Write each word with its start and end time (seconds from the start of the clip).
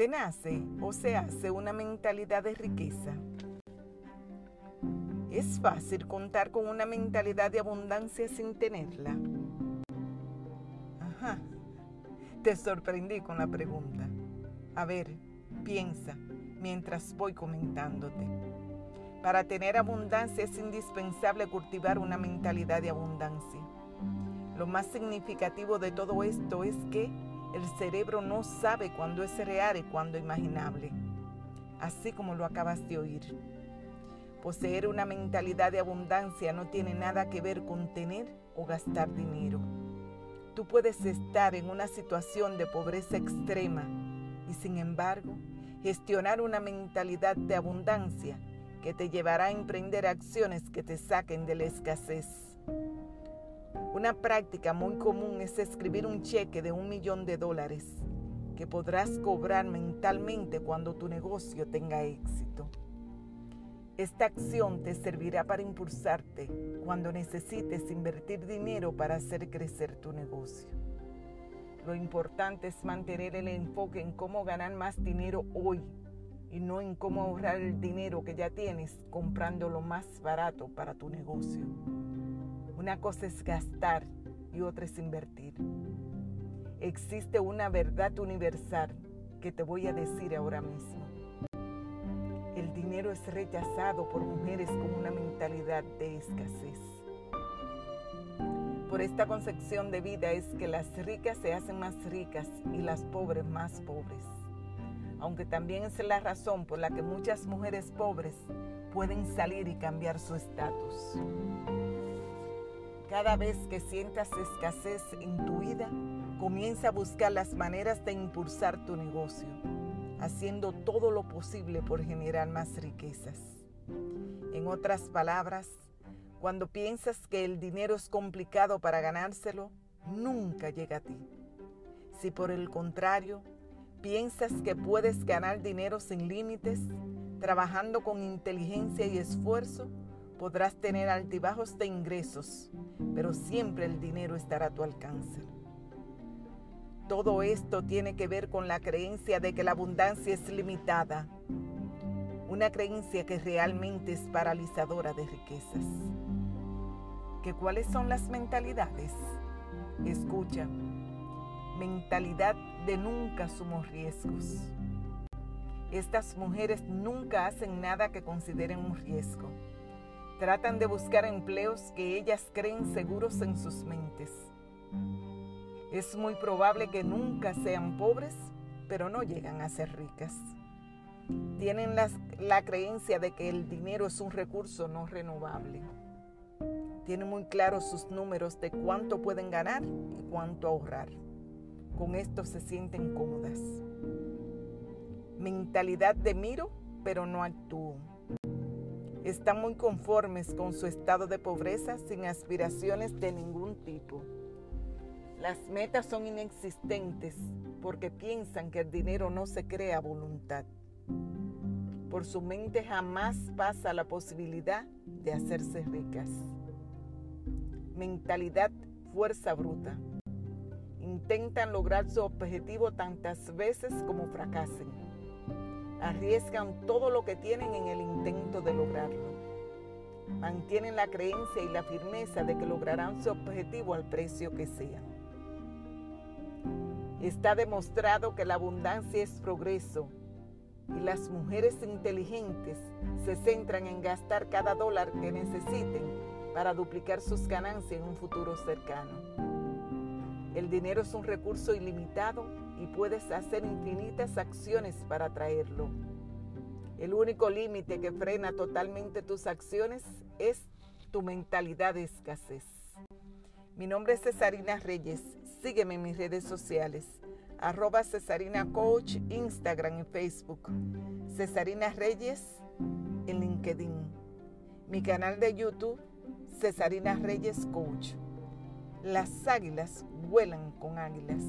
¿Se 0.00 0.08
nace 0.08 0.62
o 0.80 0.94
se 0.94 1.14
hace 1.14 1.50
una 1.50 1.74
mentalidad 1.74 2.42
de 2.42 2.54
riqueza? 2.54 3.12
¿Es 5.30 5.60
fácil 5.60 6.08
contar 6.08 6.50
con 6.50 6.68
una 6.68 6.86
mentalidad 6.86 7.50
de 7.50 7.58
abundancia 7.58 8.26
sin 8.26 8.54
tenerla? 8.54 9.14
Ajá, 11.00 11.38
te 12.42 12.56
sorprendí 12.56 13.20
con 13.20 13.36
la 13.36 13.46
pregunta. 13.46 14.08
A 14.74 14.86
ver, 14.86 15.18
piensa 15.64 16.14
mientras 16.14 17.14
voy 17.14 17.34
comentándote. 17.34 18.26
Para 19.22 19.44
tener 19.44 19.76
abundancia 19.76 20.44
es 20.44 20.56
indispensable 20.56 21.46
cultivar 21.46 21.98
una 21.98 22.16
mentalidad 22.16 22.80
de 22.80 22.88
abundancia. 22.88 23.60
Lo 24.56 24.66
más 24.66 24.86
significativo 24.86 25.78
de 25.78 25.92
todo 25.92 26.22
esto 26.22 26.64
es 26.64 26.76
que 26.90 27.10
el 27.54 27.66
cerebro 27.78 28.20
no 28.20 28.44
sabe 28.44 28.92
cuándo 28.92 29.22
es 29.22 29.36
real 29.38 29.76
y 29.76 29.82
cuándo 29.82 30.18
imaginable, 30.18 30.92
así 31.80 32.12
como 32.12 32.34
lo 32.34 32.44
acabas 32.44 32.86
de 32.88 32.98
oír. 32.98 33.36
Poseer 34.42 34.86
una 34.86 35.04
mentalidad 35.04 35.72
de 35.72 35.80
abundancia 35.80 36.52
no 36.52 36.68
tiene 36.68 36.94
nada 36.94 37.28
que 37.28 37.40
ver 37.40 37.64
con 37.64 37.92
tener 37.92 38.26
o 38.56 38.64
gastar 38.64 39.12
dinero. 39.14 39.60
Tú 40.54 40.66
puedes 40.66 41.04
estar 41.04 41.54
en 41.54 41.68
una 41.68 41.86
situación 41.86 42.56
de 42.56 42.66
pobreza 42.66 43.16
extrema 43.16 43.84
y 44.48 44.54
sin 44.54 44.78
embargo 44.78 45.34
gestionar 45.82 46.40
una 46.40 46.60
mentalidad 46.60 47.36
de 47.36 47.54
abundancia 47.54 48.38
que 48.82 48.94
te 48.94 49.10
llevará 49.10 49.46
a 49.46 49.50
emprender 49.50 50.06
acciones 50.06 50.70
que 50.70 50.82
te 50.82 50.96
saquen 50.96 51.46
de 51.46 51.54
la 51.54 51.64
escasez. 51.64 52.26
Una 53.74 54.14
práctica 54.14 54.72
muy 54.72 54.96
común 54.96 55.40
es 55.40 55.58
escribir 55.58 56.06
un 56.06 56.22
cheque 56.22 56.62
de 56.62 56.72
un 56.72 56.88
millón 56.88 57.24
de 57.24 57.36
dólares 57.36 57.86
que 58.56 58.66
podrás 58.66 59.18
cobrar 59.18 59.64
mentalmente 59.66 60.60
cuando 60.60 60.94
tu 60.94 61.08
negocio 61.08 61.66
tenga 61.66 62.02
éxito. 62.02 62.68
Esta 63.96 64.26
acción 64.26 64.82
te 64.82 64.94
servirá 64.94 65.44
para 65.44 65.62
impulsarte 65.62 66.48
cuando 66.84 67.12
necesites 67.12 67.90
invertir 67.90 68.46
dinero 68.46 68.92
para 68.92 69.16
hacer 69.16 69.50
crecer 69.50 69.96
tu 69.96 70.12
negocio. 70.12 70.68
Lo 71.86 71.94
importante 71.94 72.68
es 72.68 72.84
mantener 72.84 73.36
el 73.36 73.48
enfoque 73.48 74.00
en 74.00 74.12
cómo 74.12 74.44
ganar 74.44 74.74
más 74.74 75.02
dinero 75.02 75.44
hoy 75.54 75.80
y 76.50 76.60
no 76.60 76.80
en 76.80 76.94
cómo 76.94 77.22
ahorrar 77.22 77.56
el 77.56 77.80
dinero 77.80 78.24
que 78.24 78.34
ya 78.34 78.50
tienes 78.50 78.98
comprando 79.10 79.68
lo 79.68 79.80
más 79.80 80.20
barato 80.20 80.68
para 80.68 80.94
tu 80.94 81.08
negocio. 81.08 81.64
Una 82.80 82.98
cosa 82.98 83.26
es 83.26 83.44
gastar 83.44 84.06
y 84.54 84.62
otra 84.62 84.86
es 84.86 84.98
invertir. 84.98 85.52
Existe 86.80 87.38
una 87.38 87.68
verdad 87.68 88.18
universal 88.18 88.96
que 89.42 89.52
te 89.52 89.62
voy 89.62 89.86
a 89.86 89.92
decir 89.92 90.34
ahora 90.34 90.62
mismo. 90.62 91.04
El 92.56 92.72
dinero 92.72 93.12
es 93.12 93.26
rechazado 93.26 94.08
por 94.08 94.22
mujeres 94.22 94.70
con 94.70 94.94
una 94.94 95.10
mentalidad 95.10 95.84
de 95.98 96.16
escasez. 96.16 96.80
Por 98.88 99.02
esta 99.02 99.26
concepción 99.26 99.90
de 99.90 100.00
vida 100.00 100.32
es 100.32 100.46
que 100.58 100.66
las 100.66 100.90
ricas 101.04 101.36
se 101.36 101.52
hacen 101.52 101.78
más 101.78 102.02
ricas 102.06 102.48
y 102.72 102.78
las 102.78 103.02
pobres 103.04 103.44
más 103.44 103.78
pobres. 103.82 104.24
Aunque 105.18 105.44
también 105.44 105.82
es 105.82 105.98
la 106.02 106.20
razón 106.20 106.64
por 106.64 106.78
la 106.78 106.88
que 106.88 107.02
muchas 107.02 107.44
mujeres 107.44 107.92
pobres 107.94 108.36
pueden 108.94 109.26
salir 109.36 109.68
y 109.68 109.74
cambiar 109.74 110.18
su 110.18 110.34
estatus. 110.34 111.18
Cada 113.10 113.34
vez 113.34 113.56
que 113.68 113.80
sientas 113.80 114.30
escasez 114.40 115.02
en 115.20 115.44
tu 115.44 115.58
vida, 115.58 115.90
comienza 116.38 116.88
a 116.88 116.92
buscar 116.92 117.32
las 117.32 117.54
maneras 117.54 118.04
de 118.04 118.12
impulsar 118.12 118.86
tu 118.86 118.94
negocio, 118.94 119.48
haciendo 120.20 120.70
todo 120.72 121.10
lo 121.10 121.24
posible 121.24 121.82
por 121.82 122.04
generar 122.04 122.48
más 122.48 122.80
riquezas. 122.80 123.36
En 124.54 124.68
otras 124.68 125.08
palabras, 125.08 125.66
cuando 126.40 126.68
piensas 126.68 127.26
que 127.26 127.44
el 127.44 127.58
dinero 127.58 127.96
es 127.96 128.08
complicado 128.08 128.78
para 128.78 129.00
ganárselo, 129.00 129.72
nunca 130.06 130.70
llega 130.70 130.98
a 130.98 131.00
ti. 131.00 131.18
Si 132.20 132.30
por 132.30 132.52
el 132.52 132.70
contrario, 132.70 133.42
piensas 134.02 134.52
que 134.62 134.76
puedes 134.76 135.24
ganar 135.24 135.62
dinero 135.62 135.98
sin 135.98 136.28
límites, 136.28 136.78
trabajando 137.40 138.04
con 138.04 138.22
inteligencia 138.22 139.04
y 139.06 139.18
esfuerzo, 139.18 139.88
podrás 140.40 140.74
tener 140.74 141.10
altibajos 141.10 141.76
de 141.76 141.84
ingresos, 141.84 142.70
pero 143.14 143.34
siempre 143.34 143.84
el 143.84 144.00
dinero 144.00 144.36
estará 144.36 144.68
a 144.68 144.70
tu 144.74 144.82
alcance. 144.82 145.42
Todo 147.10 147.42
esto 147.42 147.82
tiene 147.82 148.16
que 148.16 148.26
ver 148.26 148.48
con 148.48 148.66
la 148.66 148.80
creencia 148.80 149.38
de 149.38 149.52
que 149.52 149.64
la 149.64 149.72
abundancia 149.72 150.32
es 150.32 150.48
limitada, 150.48 151.28
una 152.48 152.72
creencia 152.72 153.26
que 153.26 153.38
realmente 153.38 154.12
es 154.14 154.20
paralizadora 154.32 155.12
de 155.12 155.26
riquezas 155.26 155.84
que 157.42 157.52
cuáles 157.54 157.86
son 157.86 158.08
las 158.08 158.28
mentalidades. 158.28 159.12
Escucha, 160.06 160.66
mentalidad 161.78 162.54
de 162.86 162.96
nunca 162.96 163.46
sumo 163.48 163.82
riesgos. 163.82 164.56
Estas 165.90 166.34
mujeres 166.36 166.82
nunca 166.82 167.46
hacen 167.46 167.82
nada 167.82 168.10
que 168.10 168.22
consideren 168.22 168.78
un 168.78 168.96
riesgo. 168.96 169.50
Tratan 170.40 170.80
de 170.80 170.86
buscar 170.86 171.24
empleos 171.24 171.92
que 171.94 172.18
ellas 172.18 172.50
creen 172.52 172.92
seguros 172.92 173.40
en 173.42 173.56
sus 173.56 173.84
mentes. 173.84 174.30
Es 175.92 176.16
muy 176.16 176.34
probable 176.34 176.88
que 176.88 177.04
nunca 177.04 177.54
sean 177.54 177.96
pobres, 177.96 178.34
pero 178.88 179.08
no 179.08 179.22
llegan 179.22 179.60
a 179.60 179.68
ser 179.68 179.96
ricas. 179.96 180.34
Tienen 181.60 181.94
la 181.94 182.64
creencia 182.64 183.20
de 183.20 183.30
que 183.32 183.48
el 183.48 183.68
dinero 183.68 184.06
es 184.06 184.20
un 184.20 184.32
recurso 184.32 184.88
no 184.88 185.06
renovable 185.06 185.80
tienen 187.10 187.28
muy 187.28 187.44
claros 187.46 187.90
sus 187.90 188.08
números 188.08 188.60
de 188.60 188.70
cuánto 188.70 189.20
pueden 189.20 189.50
ganar 189.50 189.82
y 189.82 190.30
cuánto 190.30 190.68
ahorrar. 190.68 191.08
Con 191.98 192.14
esto 192.14 192.44
se 192.44 192.60
sienten 192.60 193.14
cómodas. 193.14 193.58
Mentalidad 195.36 196.14
de 196.14 196.34
miro, 196.34 196.70
pero 197.02 197.26
no 197.26 197.42
actúo. 197.42 197.96
Están 199.24 199.60
muy 199.60 199.74
conformes 199.74 200.54
con 200.54 200.72
su 200.72 200.86
estado 200.86 201.26
de 201.26 201.38
pobreza 201.38 201.98
sin 201.98 202.24
aspiraciones 202.24 203.18
de 203.20 203.32
ningún 203.32 203.76
tipo. 203.84 204.22
Las 205.40 205.58
metas 205.68 206.06
son 206.06 206.26
inexistentes 206.26 207.36
porque 207.82 208.10
piensan 208.10 208.70
que 208.70 208.80
el 208.80 208.90
dinero 208.90 209.30
no 209.30 209.46
se 209.46 209.66
crea 209.66 209.98
a 209.98 210.00
voluntad. 210.00 210.64
Por 212.10 212.24
su 212.24 212.40
mente 212.40 212.84
jamás 212.84 213.36
pasa 213.56 213.92
la 213.92 214.04
posibilidad 214.04 214.84
de 215.06 215.32
hacerse 215.32 215.82
ricas 215.82 216.28
mentalidad 218.00 218.70
fuerza 219.12 219.52
bruta. 219.52 219.94
Intentan 221.00 221.70
lograr 221.70 222.08
su 222.08 222.22
objetivo 222.22 222.92
tantas 222.92 223.54
veces 223.54 223.92
como 224.06 224.26
fracasen. 224.28 225.09
Arriesgan 226.00 226.86
todo 226.86 227.10
lo 227.10 227.24
que 227.24 227.36
tienen 227.36 227.74
en 227.74 227.88
el 227.88 228.00
intento 228.00 228.60
de 228.60 228.72
lograrlo. 228.72 229.30
Mantienen 230.38 230.96
la 230.96 231.08
creencia 231.08 231.62
y 231.62 231.68
la 231.68 231.82
firmeza 231.82 232.44
de 232.44 232.56
que 232.56 232.66
lograrán 232.66 233.22
su 233.22 233.30
objetivo 233.30 233.94
al 233.94 234.04
precio 234.04 234.54
que 234.54 234.66
sea. 234.66 235.02
Está 237.20 237.54
demostrado 237.54 238.34
que 238.34 238.44
la 238.44 238.54
abundancia 238.54 239.22
es 239.22 239.30
progreso 239.42 240.08
y 240.88 241.00
las 241.00 241.28
mujeres 241.28 241.76
inteligentes 241.82 242.78
se 243.24 243.36
centran 243.36 243.86
en 243.86 244.00
gastar 244.00 244.48
cada 244.48 244.74
dólar 244.74 245.12
que 245.20 245.30
necesiten 245.30 246.02
para 246.54 246.74
duplicar 246.74 247.20
sus 247.20 247.46
ganancias 247.46 248.00
en 248.00 248.08
un 248.08 248.16
futuro 248.16 248.56
cercano. 248.56 249.49
El 250.54 250.68
dinero 250.68 251.02
es 251.02 251.14
un 251.14 251.22
recurso 251.22 251.74
ilimitado 251.74 252.44
y 252.80 252.86
puedes 252.88 253.30
hacer 253.30 253.64
infinitas 253.64 254.36
acciones 254.36 254.96
para 255.08 255.26
atraerlo. 255.26 255.90
El 256.98 257.14
único 257.14 257.48
límite 257.48 258.00
que 258.00 258.10
frena 258.10 258.52
totalmente 258.52 259.22
tus 259.22 259.46
acciones 259.46 260.02
es 260.38 260.60
tu 261.12 261.22
mentalidad 261.22 261.94
de 261.94 262.04
escasez. 262.04 262.64
Mi 263.76 263.86
nombre 263.86 264.14
es 264.14 264.22
Cesarina 264.22 264.76
Reyes. 264.78 265.22
Sígueme 265.62 265.94
en 265.94 266.02
mis 266.02 266.18
redes 266.18 266.44
sociales. 266.44 267.06
Arroba 267.58 268.02
Cesarina 268.02 268.70
Coach, 268.72 269.16
Instagram 269.28 270.00
y 270.00 270.04
Facebook. 270.04 270.68
Cesarina 271.36 271.90
Reyes 271.90 272.42
en 273.26 273.40
LinkedIn. 273.40 273.94
Mi 274.88 275.02
canal 275.02 275.38
de 275.38 275.54
YouTube 275.54 276.00
Cesarina 276.58 277.14
Reyes 277.14 277.66
Coach. 277.72 278.14
Las 279.02 279.48
águilas 279.48 280.04
vuelan 280.28 280.72
con 280.72 280.98
águilas. 280.98 281.42